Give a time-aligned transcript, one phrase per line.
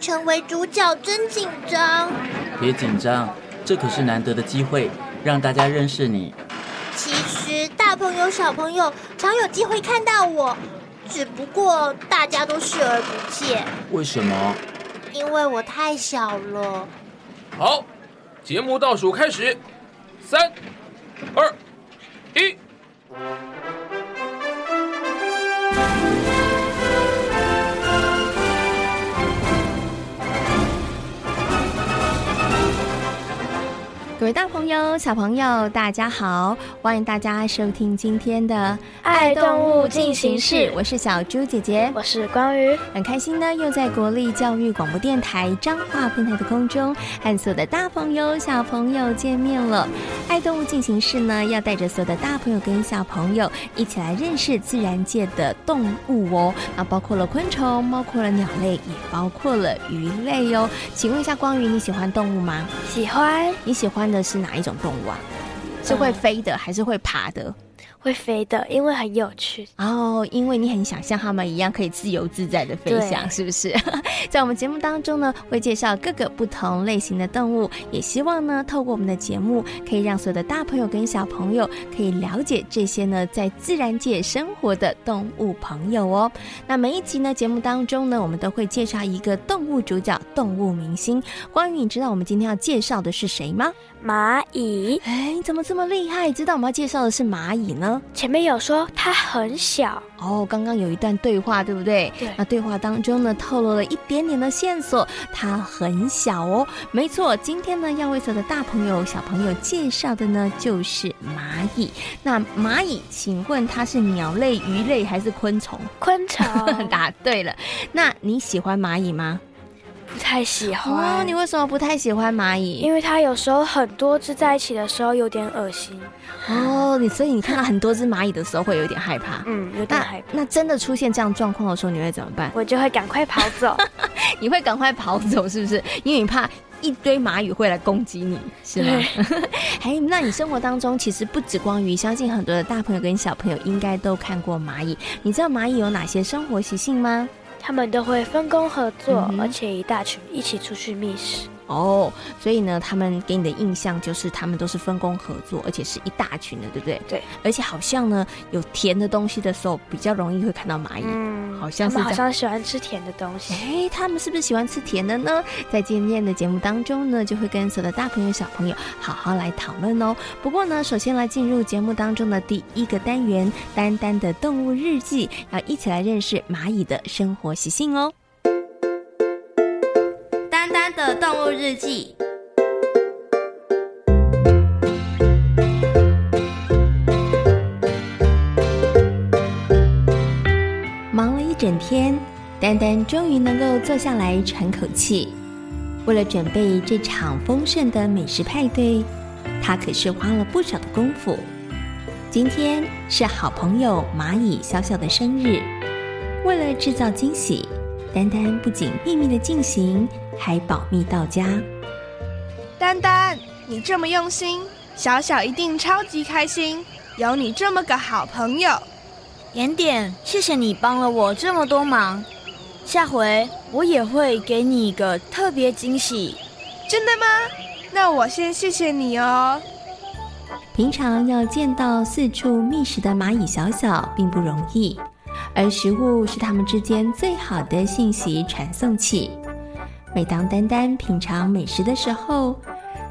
[0.00, 2.10] 成为主角真紧张，
[2.58, 3.28] 别紧张，
[3.62, 4.90] 这可是难得的机会，
[5.22, 6.32] 让大家认识你。
[6.96, 10.56] 其实大朋友小朋友常有机会看到我，
[11.10, 13.64] 只不过大家都视而不见。
[13.90, 14.54] 为什么？
[15.12, 16.86] 因为我太小了。
[17.56, 17.84] 好，
[18.44, 19.56] 节目倒数开始，
[20.20, 20.52] 三、
[21.34, 21.54] 二、
[22.34, 22.56] 一。
[34.18, 36.56] 各位大朋友、小朋友，大家好！
[36.82, 49.86] 欢迎大家收听今天的《爱动物进行式》，我是小猪姐姐，我是光宇，很开心呢，又在国立教育广播电台彰化分台的空中和所有的大朋友、小朋友见面了。
[50.30, 58.80] 《爱动物进行式》呢，要带着所有的大朋友跟小朋友一起来认识自然界的动物哦，那包括了昆虫，包括了鸟类，也
[59.12, 60.68] 包括了鱼类哟。
[60.92, 62.66] 请问一下，光宇，你喜欢动物吗？
[62.88, 63.54] 喜欢。
[63.64, 65.18] 你喜欢的是哪一种动物啊？
[65.84, 67.54] 是会飞的还是会爬的？
[68.00, 70.26] 会飞的，因为很有趣哦。
[70.30, 73.74] 因为你很想像他们一样，可以自由自在的飞翔，是不是？
[74.30, 86.30] 在我们节目当中呢，会介绍各个不同类型的动物，也希望呢，透过我们的节目，可以让所有的大朋友跟小朋友可以了解这些呢，在自然界生活的动物朋友哦。
[86.66, 91.22] 那每一集呢，节目当中呢，我们都会介绍一个动物主角、动物明星。
[91.52, 93.72] 关于你知道我们今天要介绍的是谁吗？
[94.04, 95.00] 蚂蚁。
[95.04, 96.30] 哎，你怎么这么厉害？
[96.32, 97.87] 知道我们要介绍的是蚂蚁呢？
[98.12, 102.12] 前面有说它很小哦，刚刚有一段对话，对不对？
[102.18, 102.28] 对。
[102.36, 106.66] 那对话当中呢，透露了一点点的线索，它很小哦。
[106.90, 111.90] 没错，今天呢，要为所有的大朋友、小朋友介绍的呢，就是蚂蚁。
[112.22, 115.78] 那蚂蚁，请问它是鸟类、鱼类还是昆虫？
[115.98, 116.44] 昆虫。
[116.90, 117.54] 答对了。
[117.92, 119.40] 那你喜欢蚂蚁吗？
[120.12, 121.18] 不太喜欢。
[121.20, 122.78] 哦，你为什么不太喜欢蚂蚁？
[122.78, 126.00] 因为它有时候很多只在一起的时候有点恶心。
[126.48, 129.42] 哦，你所以你看到很多只蚂蚁的时候会有点害怕。
[129.46, 130.26] 嗯，有点害怕。
[130.32, 132.50] 那，那真的出现这样状况的时候，你会怎么办？
[132.54, 133.76] 我就会赶快跑走。
[134.40, 135.82] 你会赶快跑走，是不是？
[136.04, 136.48] 因为你怕
[136.80, 139.02] 一堆蚂蚁会来攻击你，是吗？
[139.82, 144.96] 哎，那你生活当中其实不止光于，相信很多的大朋友跟小朋友应该都看过蚂蚁。
[145.22, 147.28] 你知道蚂蚁有哪些生活习性吗？
[147.68, 151.50] 他们都会分工合作，嗯、而且一大群一起出去觅食。
[151.68, 157.00] 哦，所以呢，他们给你的印象就是他们都是分工合作，而且是一大群的，对不对？
[157.08, 157.22] 对。
[157.44, 161.04] 而且好像呢，有甜的东西的时候，比较容易会看到蚂蚁。
[161.04, 161.96] 嗯，好像是。
[161.96, 163.54] 他们好像喜欢吃甜的东西。
[163.54, 165.44] 哎，他们是不是喜欢吃甜的呢？
[165.70, 170.16] 在今天的节目当中呢，就会跟所有的大朋友、小朋友好好来讨论哦。
[170.42, 178.10] 不过呢，首先来进入节目当中的第一个单元——丹丹的动物日记，要一起来认识蚂蚁的生活习性哦。
[181.50, 182.14] 日记。
[191.12, 192.16] 忙了一整天，
[192.60, 195.28] 丹丹终于能够坐下来喘口气。
[196.06, 199.02] 为了准备这场丰盛的美食派对，
[199.60, 201.36] 她可是花了不少的功夫。
[202.30, 205.60] 今天是好朋友蚂蚁小小的生日，
[206.44, 207.66] 为了制造惊喜，
[208.14, 210.08] 丹丹不仅秘密的进行。
[210.38, 211.46] 还保密到家。
[212.78, 214.62] 丹丹，你这么用心，
[214.94, 216.84] 小小一定超级开心，
[217.16, 218.70] 有你这么个好朋友。
[219.52, 222.22] 点点，谢谢你帮了我这么多忙，
[222.84, 226.36] 下回我也会给你一个特别惊喜。
[226.88, 227.26] 真的吗？
[227.90, 229.60] 那我先谢谢你哦。
[230.74, 234.98] 平常要见到四处觅食的蚂蚁小小并不容易，
[235.54, 239.30] 而食物是它们之间最好的信息传送器。
[240.14, 242.58] 每当丹丹品尝美食的时候，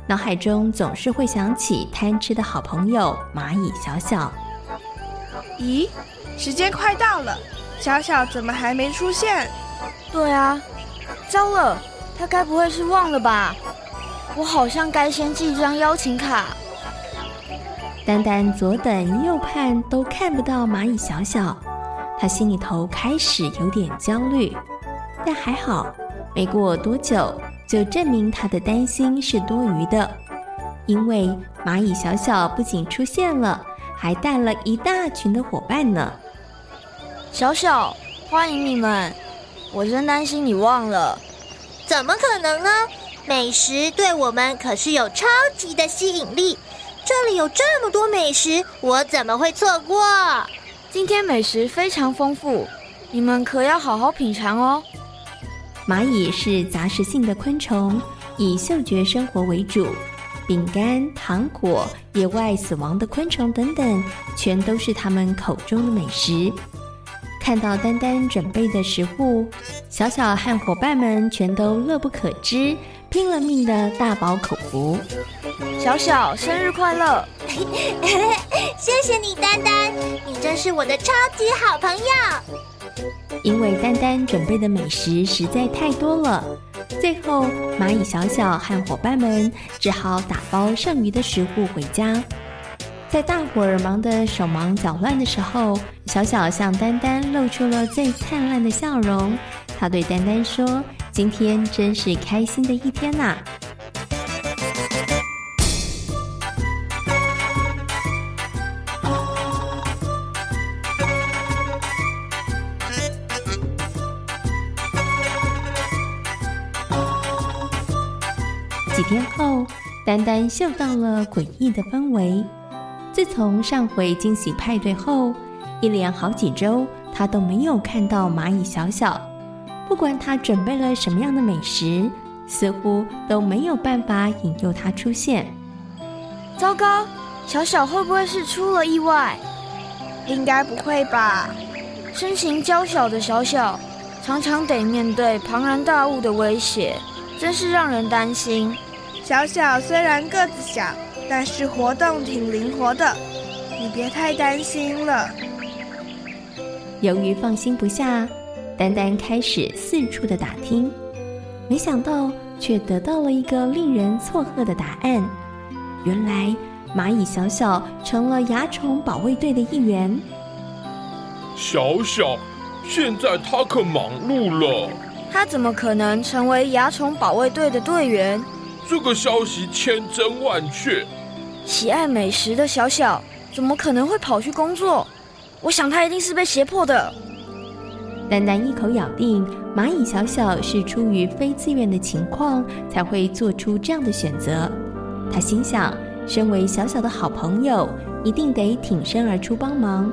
[0.08, 4.32] 脑海中总是会想起贪吃的好朋友蚂蚁小小。
[5.60, 5.88] 咦，
[6.38, 7.38] 时间快到了，
[7.80, 9.50] 小小怎么还没出现？
[10.12, 10.60] 对啊，
[11.30, 11.78] 糟了，
[12.18, 13.56] 他该不会是忘了吧？
[14.36, 16.46] 我好像该先寄一张邀请卡。
[18.06, 21.56] 丹丹左等右盼都看不到蚂蚁小小，
[22.20, 24.56] 他心里头开始有点焦虑。
[25.26, 25.88] 但还好，
[26.38, 27.34] 没过多久
[27.66, 30.08] 就证明他的担心是多余的，
[30.86, 31.28] 因为
[31.66, 33.60] 蚂蚁小小不仅出现了，
[33.98, 36.14] 还带了一大群的伙伴呢。
[37.32, 37.98] 小小，
[38.30, 39.12] 欢迎你们！
[39.74, 41.18] 我真担心你忘了。
[41.88, 42.70] 怎么可能呢？
[43.26, 45.26] 美食对我们可是有超
[45.58, 46.56] 级的吸引力。
[47.04, 50.06] 这里有这么多美食，我怎么会错过？
[50.92, 52.68] 今天美食非常丰富，
[53.10, 54.84] 你们可要好好品尝哦。
[55.88, 58.02] 蚂蚁是杂食性的昆虫，
[58.36, 59.88] 以嗅觉生活为主。
[60.46, 64.04] 饼干、糖果、野外死亡的昆虫等等，
[64.36, 66.52] 全都是它们口中的美食。
[67.40, 69.50] 看到丹丹准备的食物，
[69.90, 72.76] 小小和伙伴们全都乐不可支，
[73.10, 74.98] 拼了命的大饱口福。
[75.80, 77.26] 小小生日快乐！
[78.78, 79.94] 谢谢你，丹丹，
[80.26, 82.67] 你真是我的超级好朋友。
[83.48, 86.44] 因为丹丹准备的美食实在太多了，
[87.00, 87.46] 最后
[87.80, 89.50] 蚂蚁小小和伙伴们
[89.80, 92.22] 只好打包剩余的食物回家。
[93.08, 99.32] 在大伙儿忙得手忙脚乱的时候，小小向丹丹露出了最灿烂的笑容。
[99.80, 100.84] 他对丹丹说
[101.14, 103.38] ：“今天真是开心的一天呐！”
[120.08, 122.42] 丹丹嗅到了诡异的氛围。
[123.12, 125.34] 自从上回惊喜派对后，
[125.82, 129.20] 一连好几周，他都没有看到蚂蚁小小。
[129.86, 132.10] 不管他准备了什么样的美食，
[132.48, 135.46] 似乎都没有办法引诱他出现。
[136.56, 137.06] 糟糕，
[137.46, 139.38] 小小会不会是出了意外？
[140.26, 141.50] 应该不会吧？
[142.14, 143.78] 身形娇小的小小，
[144.24, 146.96] 常常得面对庞然大物的威胁，
[147.38, 148.74] 真是让人担心。
[149.28, 150.86] 小小虽然个子小。
[151.30, 153.14] 但是活动挺灵活的，
[153.78, 155.30] 你别太担心了。
[157.02, 158.26] 由于放心不下，
[158.78, 160.90] 丹丹开始四处的打听，
[161.68, 162.32] 没想到
[162.62, 165.22] 却得到了一个令人错愕的答案。
[166.06, 166.56] 原来
[166.96, 170.18] 蚂蚁小小成了蚜虫保卫队的一员。
[171.58, 172.38] 小小，
[172.88, 174.90] 现在他可忙碌了。
[175.30, 178.42] 他怎么可能成为蚜虫保卫队的队员？
[178.90, 181.06] 这个消息千真万确。
[181.66, 183.22] 喜爱美食的小小
[183.54, 185.06] 怎么可能会跑去工作？
[185.62, 187.14] 我想他一定是被胁迫的。
[188.30, 189.46] 丹丹一口咬定
[189.76, 194.72] 蚂蚁小小是出于非自愿的情况才会做出这样的选择。
[195.32, 195.94] 他心想，
[196.26, 197.90] 身为小小的好朋友，
[198.24, 200.12] 一定得挺身而出帮忙。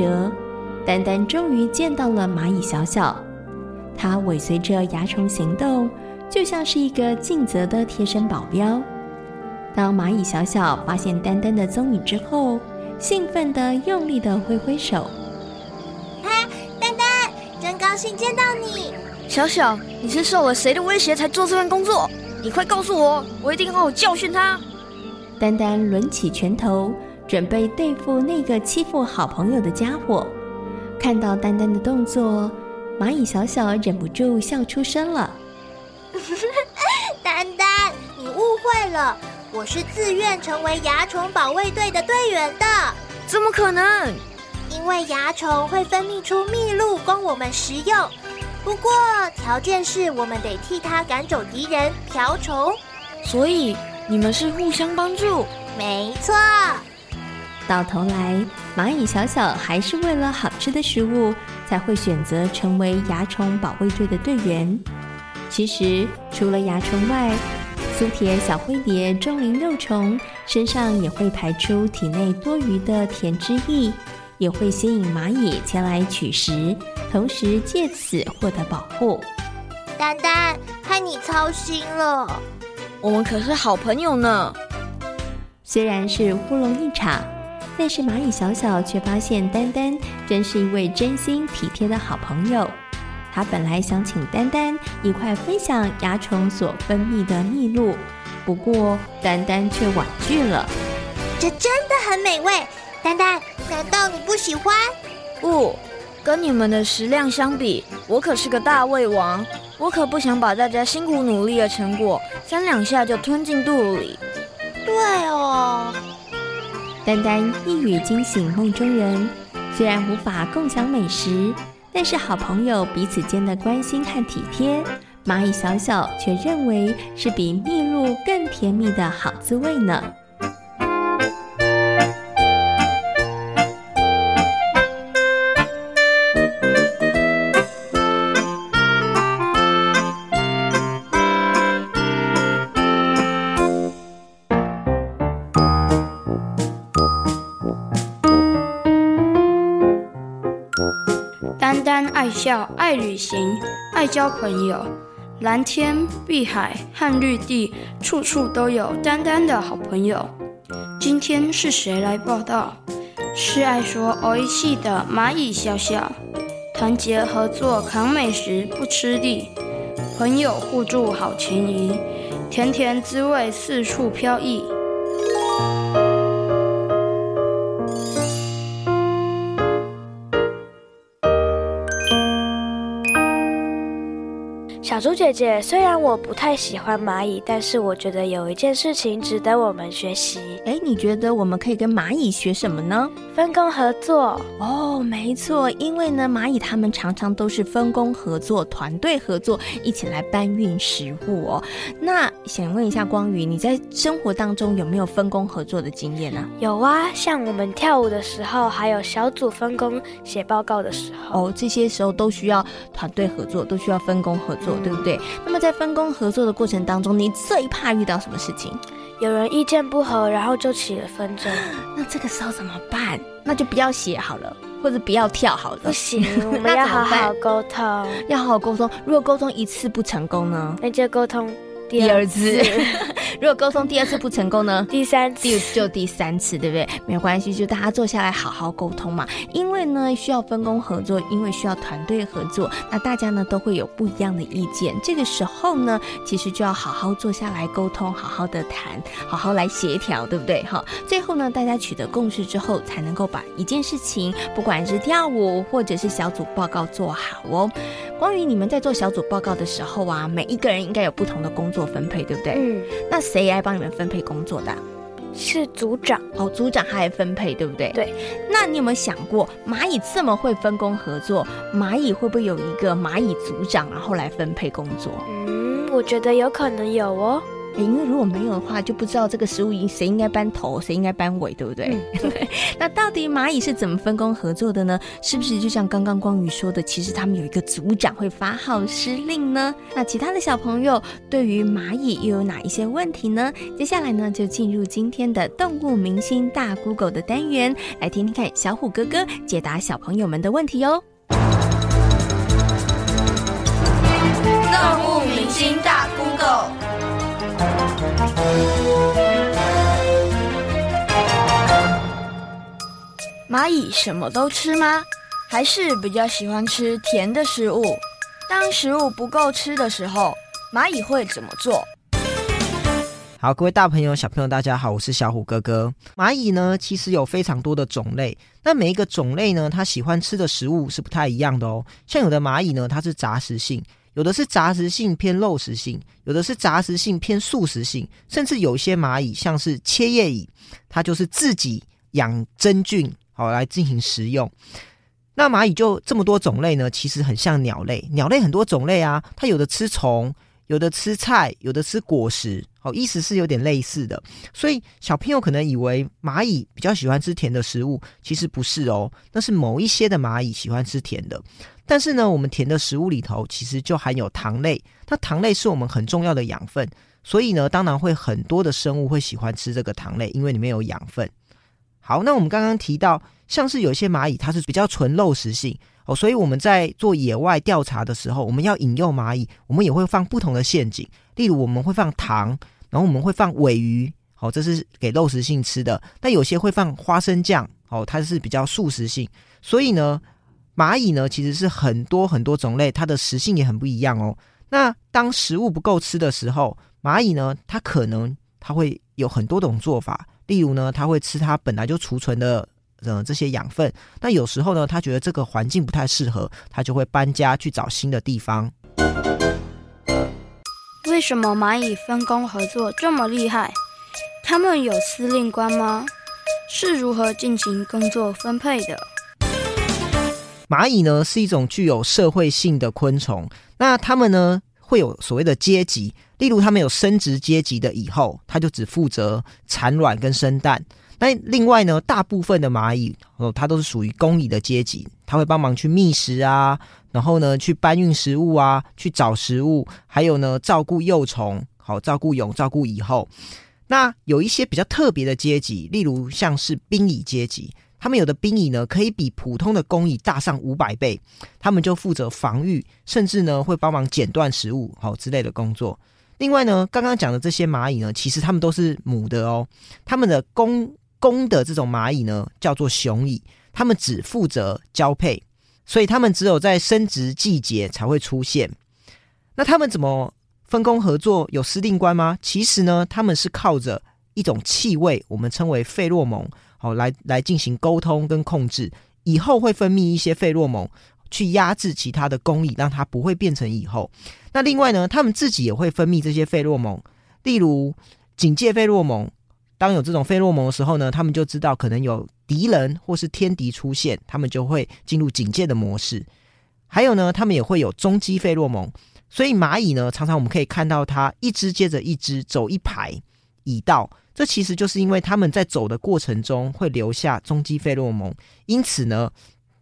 [0.00, 0.30] 折，
[0.86, 3.14] 丹丹终于见到了蚂蚁小小。
[3.96, 5.90] 它尾随着蚜虫行动，
[6.30, 8.80] 就像是一个尽责的贴身保镖。
[9.74, 12.58] 当蚂蚁小小发现丹丹的踪影之后，
[12.98, 15.10] 兴奋地用力地挥挥手
[16.24, 16.46] ：“嗨，
[16.80, 17.30] 丹丹，
[17.60, 18.94] 真高兴见到你！
[19.28, 22.08] 小小，你是受了谁的威胁才做这份工作？
[22.42, 24.58] 你快告诉我，我一定好好教训他！”
[25.38, 26.90] 丹丹抡起拳头。
[27.30, 30.26] 准备对付那个欺负好朋友的家伙。
[30.98, 32.50] 看到丹丹的动作，
[32.98, 35.30] 蚂蚁小小忍不住笑出声了。
[37.22, 39.16] 丹丹，你误会了，
[39.52, 42.66] 我是自愿成为蚜虫保卫队的队员的。
[43.28, 44.12] 怎么可能？
[44.68, 47.96] 因为蚜虫会分泌出蜜露供我们食用，
[48.64, 48.90] 不过
[49.36, 52.72] 条件是我们得替它赶走敌人瓢虫。
[53.24, 53.76] 所以
[54.08, 55.46] 你们是互相帮助？
[55.78, 56.34] 没错。
[57.70, 58.44] 到头来，
[58.76, 61.32] 蚂蚁小小还是为了好吃的食物，
[61.68, 64.76] 才会选择成为蚜虫保卫队的队员。
[65.48, 67.32] 其实，除了蚜虫外，
[67.96, 73.92] 苏铁小灰蝶、钟灵幼虫身上也会排出体内多余的甜汁液，
[74.38, 76.76] 也会吸引蚂蚁前来取食，
[77.12, 79.20] 同时借此获得保护。
[79.96, 82.42] 丹丹，害你操心了，
[83.00, 84.52] 我们可是好朋友呢。
[85.62, 87.22] 虽然是乌龙一场。
[87.80, 89.96] 但是蚂蚁小小却发现丹丹
[90.28, 92.70] 真是一位真心体贴的好朋友。
[93.32, 97.96] 他本来想请丹丹一块分享蚜虫所分泌的蜜露，
[98.44, 100.68] 不过丹丹却婉拒了。
[101.38, 102.52] 这真的很美味，
[103.02, 104.76] 丹丹，难道你不喜欢？
[105.40, 105.74] 不，
[106.22, 109.42] 跟你们的食量相比，我可是个大胃王，
[109.78, 114.18] 我可不想把大家辛苦努力的成果三两下就吞进肚里。
[114.84, 114.94] 对
[115.28, 115.94] 哦，
[117.04, 119.28] 单单一语惊醒梦中人，
[119.76, 121.52] 虽然无法共享美食。
[121.92, 124.80] 但是好朋友彼此间的关心和体贴，
[125.26, 130.00] 蚂蚁小小却认为是比蜜露更甜蜜的好滋味呢。
[152.19, 153.37] 爱笑，爱旅行，
[153.93, 154.83] 爱交朋友。
[155.41, 155.95] 蓝天、
[156.25, 160.27] 碧海和绿地，处处都有丹丹的好朋友。
[160.99, 162.73] 今天是谁来报到？
[163.35, 166.11] 是爱说“おいしい”的蚂蚁小小。
[166.73, 169.49] 团结合作扛美食不吃力，
[170.17, 171.97] 朋友互助好情谊，
[172.49, 174.63] 甜甜滋味四处飘逸。
[185.00, 190.38] 猪姐姐，虽然我不太喜欢蚂蚁，但是我觉得有一件事情值得我们学习。
[190.66, 193.10] 哎，你觉得我们可以跟蚂蚁学什么呢？
[193.34, 194.38] 分工合作。
[194.58, 201.64] 哦，没错，因为呢，蚂蚁他们常常都是分工合作、团队合作，一起来搬运食物哦。
[201.98, 206.46] 那想问一下光宇，你在生活当中有没有分工合作的经验呢？
[206.58, 211.46] 有啊，像我们跳舞的时候，还有小组分工写报告的时候。
[211.46, 215.20] 哦，这些时候都需要团队合作，都需要分工合作，对不对？
[215.44, 218.76] 那么在分工合作的过程当中，你最怕遇到什么事情？
[219.20, 221.52] 有人意见不合，然后就起了纷争。
[221.96, 223.20] 那这个时候怎么办？
[223.44, 225.80] 那就不要写好了，或者不要跳好了。
[225.84, 228.88] 不行， 我们要好好沟通，要好好沟通。
[229.04, 230.74] 如果沟通一次不成功呢？
[230.80, 231.52] 那就沟通。
[231.90, 232.62] 第二次，
[233.40, 234.86] 如果沟通第二次不成功呢？
[234.88, 236.88] 第三次，就第三次，对不对？
[237.04, 239.26] 没有关系，就大家坐下来好好沟通嘛。
[239.52, 244.94] 因为呢，需要分工合作，因为需要团队合作，那大家呢都会有不一样的意见。
[245.02, 250.62] 这个时候呢，其实就要好好坐下来沟通，好好的谈，好好来协调，对不对？
[250.62, 257.68] 哈，最后呢，大家取得共识之后，才能够把一件事情，不管是跳舞或者是小组报告做好哦。
[258.18, 262.52] 关于你们在做小组报告的时候啊，每一个人应该有不同的工作做分配对不对？
[262.58, 264.76] 嗯，那谁来帮你们分配工作的？
[265.32, 267.90] 是组长哦，组长他来分配对不对？
[267.94, 268.12] 对。
[268.50, 275.10] 那你有没有想过，蚂蚁这么会分工合作，蚂蚁会不会有一个蚂蚁组长，然后来分配工作？
[275.46, 277.42] 嗯，我觉得有可能有哦。
[277.76, 281.96] 因为如果没有的话，就不知道这个食物应谁应该搬头，谁应该搬尾，对不 对？
[282.78, 284.98] 那到底蚂蚁是怎么分工合作的呢？
[285.22, 289.74] 是不是就像刚刚光宇说的，其实他们有一个组长会发号施令呢？
[289.94, 293.52] 那其他的小朋友对于蚂蚁又有哪一些问题呢？
[293.78, 301.02] 接下来呢，就进入今天的动物明星大 Google 的单元，来听听看小虎哥哥解答小朋友们的问题哟。
[304.72, 305.99] 动物明星大
[313.50, 315.02] 蚂蚁什么都吃吗？
[315.48, 317.82] 还是比较喜欢吃甜的食物？
[318.48, 320.32] 当食物不够吃的时候，
[320.72, 321.82] 蚂蚁会怎么做？
[323.40, 325.92] 好，各位大朋友、小朋友，大家好，我是小虎哥哥。
[326.14, 331.84] 蚂蚁呢，其实有非常多的种类，那每一个种类呢，它喜欢吃的食物是不太一样的哦。
[332.06, 333.82] 像有的蚂蚁呢，它是杂食性。
[334.14, 340.48] 有的是杂食性偏肉食性，有的是杂食性偏素食性，甚至有些蚂蚁像是切叶蚁，
[340.88, 344.50] 它就是自己养真菌，好来进行食用。
[345.34, 350.30] 那蚂蚁就这么多种类呢，其实很像鸟类，鸟类很多种类啊，它有的吃虫，
[350.66, 354.22] 有的吃菜，有的吃果实，哦，意思是有点类似的。
[354.52, 361.40] 所以小朋友可能以为蚂蚁比较喜欢吃甜的食物，其实不是哦，那是某一些的蚂蚁喜欢吃甜的。
[361.86, 364.78] 但是呢，我们甜的食物里头其实就含有糖类，
[365.08, 366.86] 那糖类是我们很重要的养分，
[367.24, 371.26] 所以呢，当然会很多的生物会喜欢吃这个糖类，因为里面有养分。
[372.10, 382.48] 好，那我们刚刚提到，像是有些蚂蚁它是比较纯肉食性哦，所以我们在做野外调查的时候，我们要引诱蚂蚁，我们也会放不同的陷阱，例如我们会放糖，
[382.88, 386.02] 然后我们会放尾鱼，好，这是给肉食性吃的。
[386.18, 389.28] 但有些会放花生酱，哦，它是比较素食性。
[389.62, 390.20] 所以呢，
[390.74, 394.36] 蚂蚁呢其实是很多很多种类，它的食性也很不一样哦。
[394.68, 400.26] 那当食物不够吃的时候，蚂蚁呢，它可能它会有很多种做法。
[400.50, 402.68] 例如呢，它会吃它本来就储存的
[403.02, 403.90] 呃这些养分。
[404.20, 408.68] 那有时候呢，他觉得这个环境不太适合，他就会搬家去找新的地方。
[411.08, 413.72] 为什么蚂蚁分工合作这么厉害？
[414.42, 416.04] 他们有司令官吗？
[416.68, 418.98] 是如何进行工作分配的？
[420.68, 430.84] 蚂蚁呢是一种具有社会性的昆虫，那它们呢会有所谓的阶级，例如他们有生殖阶级的蚁后，它就只负责产卵跟生蛋。
[431.18, 436.78] 那另外呢，大部分的蚂蚁哦，它都是属于工蚁的阶级，它会帮忙去觅食啊，
[437.12, 443.28] 然后呢去搬运食物啊，去找食物，还有呢照顾幼虫，好照顾蛹，照顾蚁后。
[443.86, 447.70] 那有一些比较特别的阶级，例如像是兵蚁阶级。
[448.02, 451.20] 他们有的兵蚁呢，可以比普通的工蚁大上五百倍。
[451.58, 456.00] 他们就负责防御，甚至呢会帮忙剪断食物，好之类的工作。
[456.40, 459.68] 另外呢，刚刚讲的这些蚂蚁呢，其实它们都是母的哦。
[460.06, 463.42] 它们的公公的这种蚂蚁呢，叫做雄蚁，
[463.74, 465.42] 它们只负责交配，
[465.84, 468.70] 所以它们只有在生殖季节才会出现。
[469.54, 470.32] 那它们怎么
[470.64, 471.46] 分工合作？
[471.52, 472.38] 有司令官吗？
[472.40, 474.00] 其实呢，他们是靠着
[474.32, 476.48] 一种气味，我们称为费洛蒙。
[476.78, 478.90] 好，来来进行沟通跟控制，
[479.24, 480.88] 以后会分泌一些费洛蒙
[481.30, 484.10] 去压制其他的工蚁，让它不会变成蚁后。
[484.52, 487.00] 那另外呢，他们自己也会分泌这些费洛蒙，
[487.42, 487.94] 例如
[488.36, 489.30] 警戒费洛蒙。
[489.78, 496.26] 当有这种费洛蒙的时候呢，他们就知道可能有敌人或是天敌出现，他们就会进入警戒的模式。
[496.86, 498.90] 还有呢，他们也会有踪迹费洛蒙。
[499.30, 503.10] 所以蚂蚁呢，常常我们可以看到它一只接着一只走一排
[503.64, 504.10] 蚁道。
[504.34, 508.34] 这其实就是因为他们在走的过程中会留下踪迹费洛蒙，
[508.66, 509.30] 因此呢，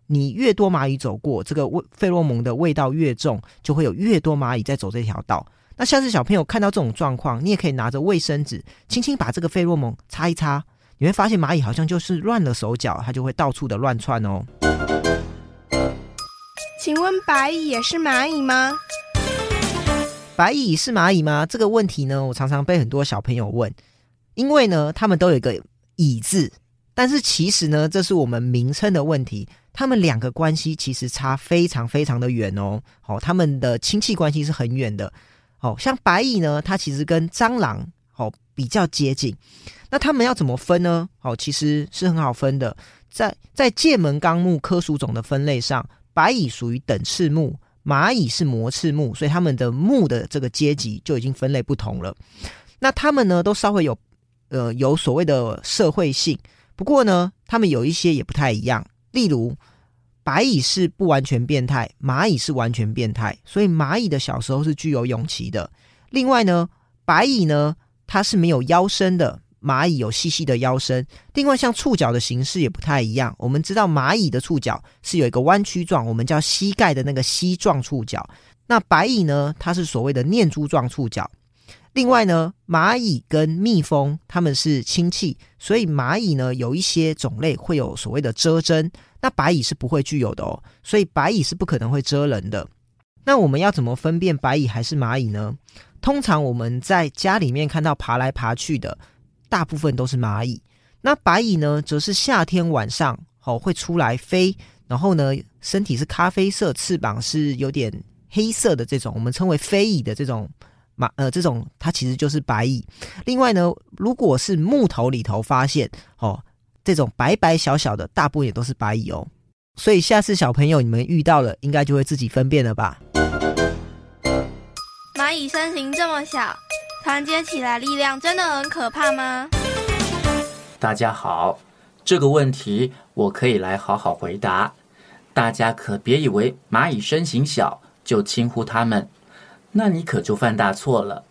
[0.09, 5.47] 你越多蚂蚁走过，这个味费洛蒙的味道越重，就会有越多蚂蚁在走这条道。
[5.77, 10.65] 那下次小朋友看到这种状况，你也可以拿着卫生纸，轻轻把这个费洛蒙擦一擦，
[10.99, 14.43] 你会发现蚂蚁好像就是乱了手脚，它就会到处的乱窜哦。
[16.81, 18.73] 请问白蚁也是蚂蚁吗？
[20.35, 21.45] 白蚁是蚂蚁吗？
[21.45, 23.73] 这个问题呢，我常常被很多小朋友问。
[24.35, 25.61] 因为呢，他们都有一个
[25.97, 26.53] “蚁”字，
[26.95, 29.49] 但是其实呢，这是我们名称的问题。
[29.79, 32.83] 他们两个关系其实差非常非常的远哦。
[33.01, 35.13] 好，他们的亲戚关系是很远的。
[35.57, 39.33] 好，像白蚁呢，它其实跟蟑螂好比较接近。
[39.89, 41.09] 那他们要怎么分呢？
[41.21, 42.77] 好，其实是很好分的。
[43.09, 52.13] 在在界门纲目科属种的分类上，白蚁属于等翅目，蚂蚁是膜翅目，所以他们的目的这个阶级就已经分类不同了。
[52.81, 53.97] 那他们呢，都稍微有。
[54.49, 56.37] 呃，有所谓的社会性，
[56.75, 58.85] 不过呢，他们有一些也不太一样。
[59.13, 59.55] 例如，
[60.23, 65.71] 白蚁是不完全变态，蚂蚁是完全变态，所以蚂蚁的小时候是具有勇气的。
[66.11, 66.69] 另外呢，
[67.05, 67.75] 白蚁呢，
[68.07, 71.07] 它是没有腰身的，蚂蚁有细细的腰身。
[71.35, 73.35] 另外，像触角的形式也不太一样。
[73.39, 78.29] 我们知道蚂蚁的触角是有一个弯曲状，我们叫膝盖的那个膝状触角。
[78.67, 81.31] 那白蚁呢，它是所谓的念珠状触角。
[81.99, 88.89] 另外呢，蚂蚁跟蜜蜂它们是亲戚，所以蚂蚁呢有一些种类会有所谓的遮针，
[89.21, 92.65] 那白蚁是不会具有的哦，所以白蚁是不可能会蛰人的。
[93.25, 95.53] 那我们要怎么分辨白蚁还是蚂蚁呢？
[96.01, 98.97] 通常我们在家里面看到爬来爬去的，
[99.49, 100.63] 大部分都是蚂蚁。
[101.01, 104.57] 那白蚁呢，则是夏天晚上哦会出来飞，
[104.87, 107.93] 然后呢身体是咖啡色，翅膀是有点
[108.31, 110.49] 黑色的这种，我们称为飞蚁的这种。
[110.99, 112.85] 马呃，这种它其实就是白蚁。
[113.25, 116.43] 另外呢，如果是木头里头发现哦，
[116.83, 119.25] 这种白白小小的，大部分也都是白蚁哦。
[119.77, 122.99] 所以下次小朋友你们遇到了，应该就会自己分辨了吧？
[125.15, 126.53] 蚂蚁身形这么小，
[127.05, 129.49] 团结起来力量真的很可怕吗？
[130.81, 131.61] 大家好，
[132.05, 134.73] 这个问题我可以来好好回答。
[135.33, 139.09] 大家可别以为蚂蚁身形小就轻忽它们。
[139.79, 141.23] 那你可就犯大错了。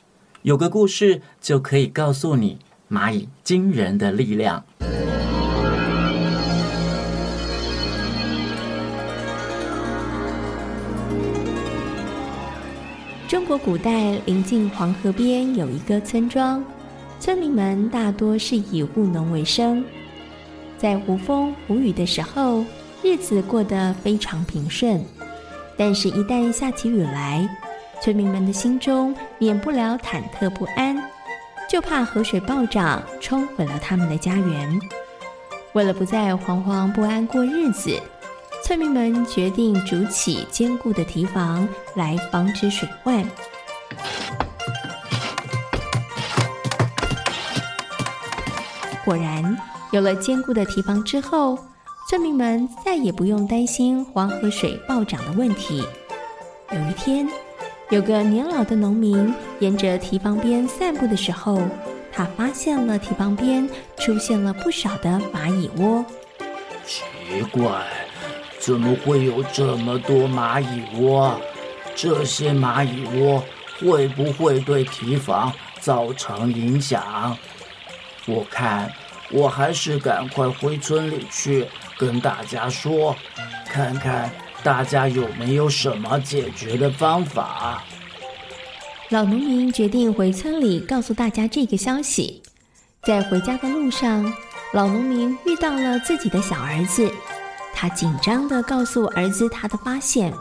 [0.43, 2.57] 有个故事就可以告诉你
[2.89, 4.63] 蚂蚁惊人的力量。
[13.27, 16.63] 中国古代临近黄河边有一个村庄，
[17.19, 19.83] 村民们大多是以务农为生。
[20.77, 22.63] 在无风无雨的时候，
[23.03, 25.03] 日子过得非常平顺。
[25.75, 27.45] 但是，一旦下起雨来，
[28.01, 30.97] 村民们的心中免不了忐忑不安，
[31.67, 34.79] 就怕河水暴涨冲毁了他们的家园。
[35.73, 37.99] 为了不再惶惶不安过日子，
[38.63, 43.23] 村民们决定筑起坚固的堤防来防止水患。
[49.03, 49.57] 果然，
[49.91, 51.57] 有了坚固的堤防之后，
[52.09, 55.85] 村民们再也不用担心黄河水暴涨的问题。
[56.71, 57.25] 有一天，
[57.89, 61.61] 有个年老的农民沿着堤防边散步的时候，
[62.11, 66.05] 他发现了堤防边出现了不少的蚂蚁窝。
[66.85, 67.03] 奇
[67.49, 67.85] 怪，
[68.59, 71.39] 怎么会有这么多蚂蚁窝？
[71.95, 73.41] 这些蚂蚁窝
[73.79, 77.37] 会不会对堤防造成影响？
[78.25, 78.91] 我看
[79.31, 81.65] 我还是赶快回村里去
[81.97, 83.15] 跟大家说，
[83.65, 84.29] 看看
[84.63, 87.83] 大家有没有什么解决的方法。
[89.09, 92.41] 老农民决定回村里告诉大家这个消息。
[93.03, 94.33] 在回家的路上，
[94.73, 97.09] 老农民遇到了自己的小儿子，
[97.73, 100.33] 他紧张地告诉儿子他的发现。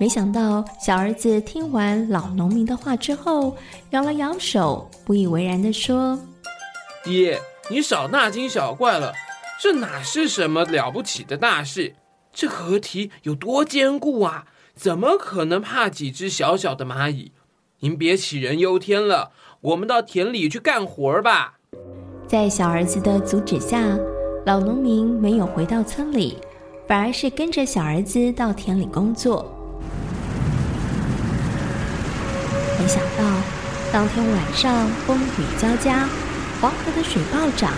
[0.00, 3.54] 没想到小儿子听完老农民的话之后，
[3.90, 6.18] 摇了摇手，不以为然地说
[7.04, 9.12] ：“爹，你少大惊小怪了，
[9.60, 11.94] 这哪是什么了不起的大事？
[12.32, 14.46] 这河堤有多坚固啊？
[14.74, 17.32] 怎么可能怕几只小小的蚂蚁？”
[17.80, 21.58] 您别杞人忧天了，我们到田里去干活吧。
[22.28, 23.98] 在小儿子的阻止下，
[24.46, 26.38] 老农民没有回到村里，
[26.86, 29.52] 反而是跟着小儿子到田里工作。
[32.78, 33.24] 没想到，
[33.92, 36.08] 当天晚上风雨交加，
[36.60, 37.72] 黄河的水暴涨。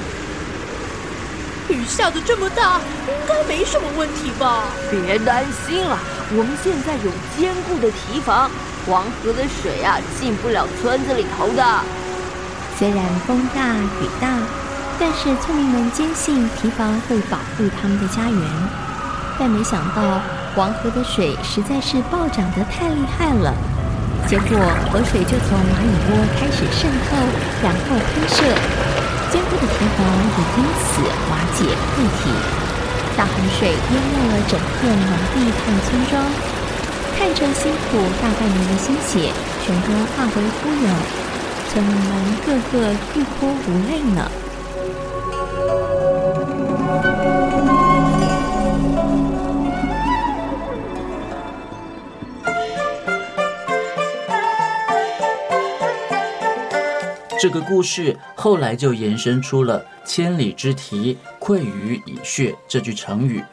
[1.69, 4.65] 雨下得这么大，应该没什么问题吧？
[4.91, 5.99] 别担心了，
[6.33, 8.51] 我们现在有坚固的堤防。
[8.87, 11.65] 黄河的水啊，进不了村子里头的。
[12.79, 14.29] 虽然风大雨大，
[15.01, 18.41] 但是村民们坚信堤防会保护他们的家园。
[19.39, 20.21] 但没想到
[20.55, 23.55] 黄河的水实在是暴涨得太厉害了，
[24.29, 24.59] 结果
[24.93, 27.17] 河水就从蚂蚁窝开始渗透，
[27.63, 28.45] 然后喷射，
[29.35, 32.31] 坚固的堤防也因此瓦解溃堤，
[33.17, 36.23] 大洪水淹没了整片农地和村庄。
[37.19, 39.33] 看着辛苦大半年的心血，
[39.67, 40.89] 全都化为乌有，
[41.69, 42.13] 村民们
[42.47, 44.31] 个个欲哭无泪呢。
[57.45, 63.45] 这个故事后来就延伸出了“千里之堤，溃于蚁穴”这句成语，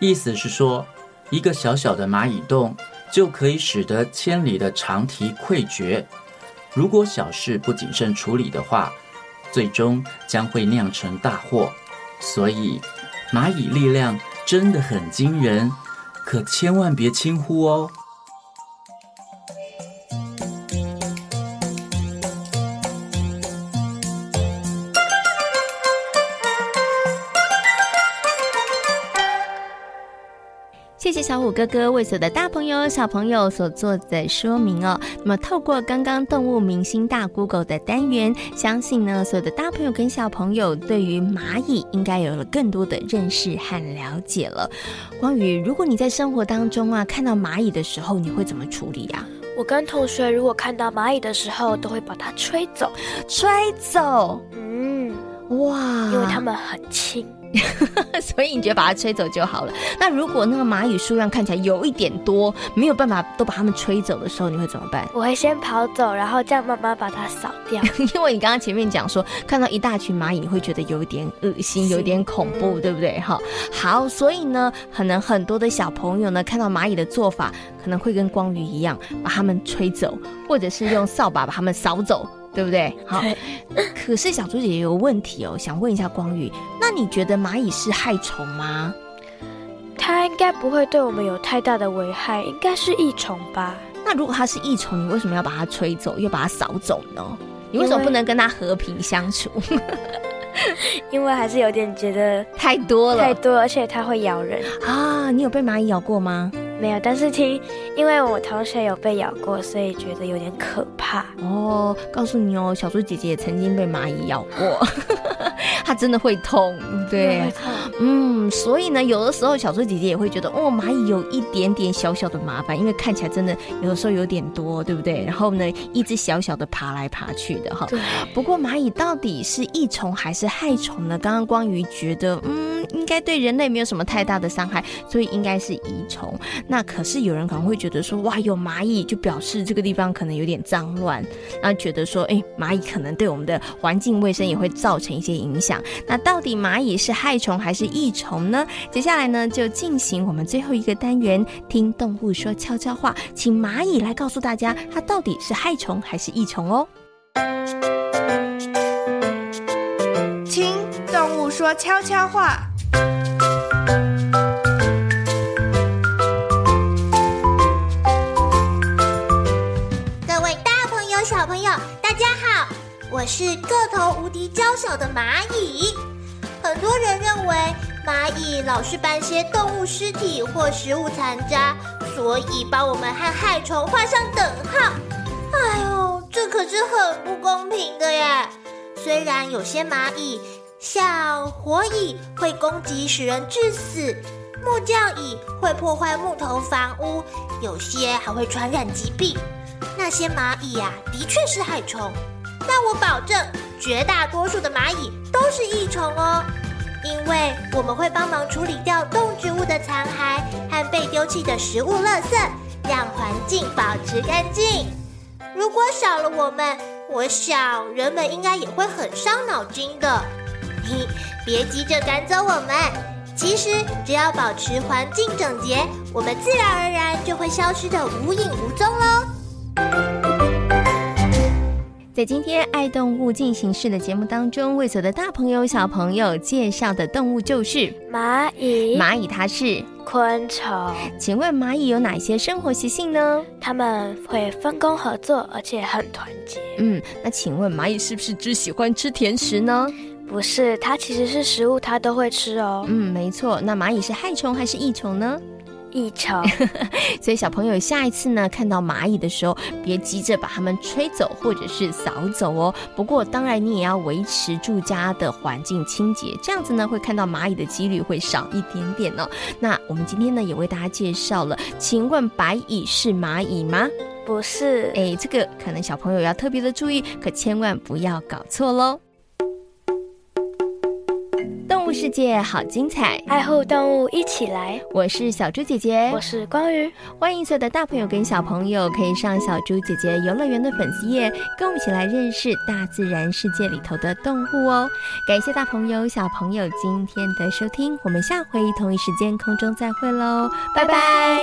[0.00, 0.84] 意思是说，
[1.30, 2.76] 一个小小的蚂蚁洞
[3.12, 6.04] 就可以使得千里的长堤溃决。
[6.74, 8.92] 如果小事不谨慎处理的话，
[9.52, 11.70] 最终将会酿成大祸。
[12.18, 12.80] 所以，
[13.32, 15.70] 蚂蚁力量真的很惊人，
[16.24, 17.88] 可千万别轻忽哦。
[31.22, 35.00] 小虎哥哥为所有的大朋友、小朋友所做的说明哦。
[35.18, 44.68] 那么，透过刚刚动物明星大 Google 的单元，相信呢，所有的大朋友跟小朋友对于蚂蚁应该有了更多的认识和了解了。
[45.20, 49.24] 关于，如果你在生活当中啊看到蚂蚁的时候，你会怎么处理呀？
[49.56, 52.90] 我跟同学如果看到蚂蚁的时候，都会把它吹走。
[53.28, 54.40] 吹走？
[54.56, 55.14] 嗯，
[55.50, 55.78] 哇，
[56.12, 57.24] 因为它们很轻。
[58.20, 59.72] 所以你觉得把它吹走就好了？
[59.98, 65.08] 那如果那个蚂蚁数量看起来有一点多，没有办法都把它们吹走的时候，你会怎么办？
[65.14, 67.82] 我会先跑走，然后这样慢慢把它扫掉。
[68.14, 73.20] 因为你刚刚前面讲说，看到一大群蚂蚁，你会觉得有点恶心，有点恐怖，对不对？
[73.20, 73.38] 哈，
[73.72, 80.16] 好，所以呢，可能很多的小朋友呢，看到蚂蚁的做法，可能会跟光宇一样，把它们吹走，
[80.48, 82.28] 或者是用扫把把它们扫走。
[82.54, 82.94] 对不对？
[83.06, 83.22] 好，
[83.94, 88.94] 可是小猪姐姐有问题哦，想问一下光宇，那你觉得蚂蚁是害虫吗？
[89.96, 93.76] 它应该不会对我们有太大的危害，应该是益虫吧？
[94.04, 97.24] 那如果它是益虫，你为什么要把它吹走，又把它扫走呢？
[97.70, 99.50] 你为什么不能跟它和平相处？
[101.10, 105.30] 因为还是有点觉得太多了，太多，而且它会咬人啊！
[105.30, 106.50] 你有被蚂蚁咬过吗？
[106.80, 107.60] 没有，但是听，
[107.96, 111.96] 因为我同学有被咬过，所以觉得有点可怕哦。
[112.12, 114.84] 告诉你哦，小猪姐姐也曾经被蚂蚁咬过，
[115.84, 116.76] 它真的会痛，
[117.10, 117.52] 对，
[118.00, 125.24] 嗯，所以呢，有的时候小猪姐姐也会觉得，哦，蚂蚁有一点点小小的麻烦，因为看起来真的有的时候有点多，对不对？
[125.24, 127.86] 然后呢，一只小小的爬来爬去的哈。
[127.88, 127.98] 对。
[128.34, 131.18] 不过蚂蚁到底是益虫还是害虫呢？
[131.18, 136.38] 刚刚光于觉得，嗯，应该对人类没有什么太大的伤害，所以应该是益虫。
[136.66, 141.24] 那可是有人可能会觉得说，哇，有蚂蚁就表示这个地方可能有点脏乱，
[141.62, 145.82] 那觉得说，哎，蚂蚁可能对我们的环境卫生也会造成一些影响。
[146.06, 148.66] 那到底蚂蚁是害虫还是益虫呢？
[148.90, 156.86] 接下来呢，就进行我们最后一个单元，听动物说悄悄话，请蚂蚁来告诉大家，它到底是害虫还是益虫哦。
[160.44, 160.74] 听
[161.10, 162.68] 动物说悄悄话。
[170.26, 171.70] 各位大朋友、小朋友，
[172.02, 172.68] 大家好，
[173.12, 175.94] 我是个头无敌娇小的蚂蚁。
[176.62, 177.54] 很多人认为
[178.06, 181.76] 蚂蚁老是搬些动物尸体或食物残渣，
[182.16, 184.94] 所以把我们和害虫画上等号。
[185.52, 188.48] 哎呦，这可是很不公平的耶！
[188.96, 190.40] 虽然有些蚂蚁，
[190.78, 194.16] 像火蚁会攻击使人致死，
[194.64, 197.22] 木匠蚁会破坏木头房屋，
[197.60, 199.36] 有些还会传染疾病。
[199.98, 202.10] 那些蚂蚁呀、啊，的确是害虫，
[202.66, 203.38] 但我保证，
[203.80, 206.42] 绝大多数的蚂蚁都是益虫哦。
[207.04, 212.36] 因为我们会帮忙处理掉动植物的残骸和被丢弃的食物垃圾，
[212.88, 214.86] 让环境保持干净。
[215.56, 216.78] 如果少了我们，
[217.10, 220.22] 我想人们应该也会很伤脑筋的。
[220.84, 221.08] 嘿，
[221.44, 222.76] 别急着赶走我们，
[223.36, 223.68] 其实
[224.06, 230.11] 只要保持环境整洁，我们自然而然就会消失得无影无踪喽。
[232.14, 238.98] 在今天爱动物进行式的节目当中，为所有的大朋友小朋友介绍的动物就是蚂蚁。
[238.98, 240.94] 蚂蚁它是昆虫。
[241.18, 243.42] 请问蚂蚁有哪些生活习性呢？
[243.58, 246.60] 它们会分工合作，而且很团结。
[246.76, 249.86] 嗯，那请问蚂蚁是不是只喜欢吃甜食呢？
[250.28, 252.84] 不是，它其实是食物，它都会吃哦。
[252.88, 253.58] 嗯，没错。
[253.58, 255.40] 那蚂蚁是害虫还是益虫呢？
[255.92, 256.42] 益虫，
[257.20, 262.74] 所以小朋友下一次呢，看到蚂蚁的时候，别急着把它们吹走或者是扫走哦。
[262.96, 269.28] 不过当然你也要维持住家的环境清洁，这样子呢，会看到蚂蚁的几率会少一点点哦。
[269.60, 273.88] 那我们今天呢，也为大家介绍了，请问白蚁是蚂蚁吗？
[274.24, 278.98] 不是，哎，这个可能小朋友要特别的注意，可千万不要搞错喽。
[281.92, 284.80] 世界好精彩，爱护动物一起来。
[284.92, 286.90] 我是小猪姐姐，我是光瑜。
[287.18, 294.88] 欢迎所有的大朋友跟小朋友可以上小猪姐姐游乐园的粉丝页，跟我们一起来认识大自然世界里头的动物哦。
[295.28, 301.42] 感谢大朋友小朋友今天的收听，我们下回同一时间空中再会喽，拜拜。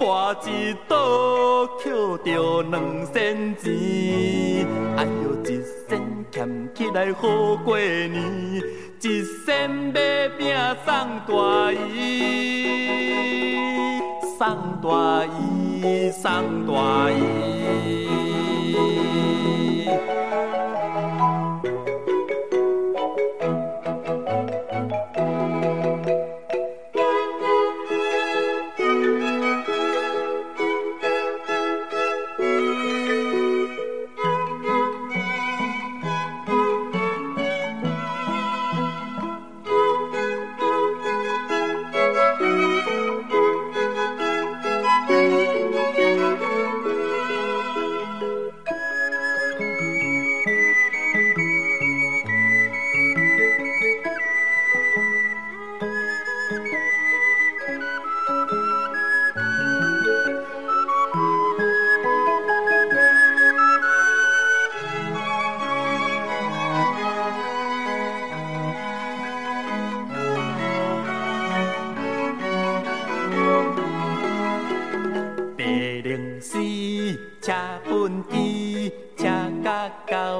[0.00, 1.92] 跋一倒捡
[2.24, 4.66] 着两仙钱。
[4.96, 8.62] 哎呦，一仙俭起来好过年，
[9.02, 10.00] 一仙买
[10.38, 10.94] 饼送
[11.28, 12.00] 大姨，
[14.38, 14.40] 送
[14.82, 14.88] 大
[15.26, 16.32] 姨，送
[16.66, 17.20] 大姨。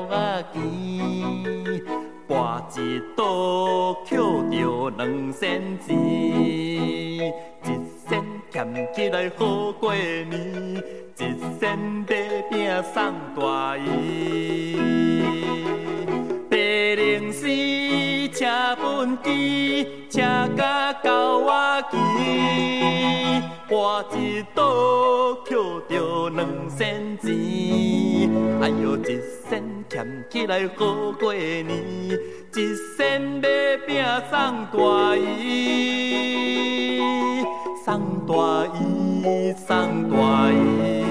[0.09, 0.61] 仔牵，
[2.29, 2.31] 跋
[2.77, 2.79] 一
[3.17, 3.21] 倒
[4.05, 4.19] 捡
[4.51, 5.89] 着两仙钱，
[7.65, 7.69] 一
[8.09, 8.11] 仙
[8.51, 10.83] 俭起来好过年，
[11.19, 11.21] 一
[11.59, 12.11] 仙买
[12.51, 14.77] 饼送大姨，
[16.49, 17.47] 八零四
[18.29, 18.47] 车
[18.81, 20.21] 畚箕，车
[20.57, 21.99] 甲狗仔牵。
[23.69, 23.73] 跋
[24.17, 25.57] 一倒，捡
[25.89, 26.79] 着两仙
[27.19, 27.29] 钱。
[28.61, 33.49] 哎呦，一仙俭起来好过年，一身买
[33.89, 37.01] 饼送大姨，
[37.85, 38.33] 送大
[38.79, 41.10] 姨，送大姨。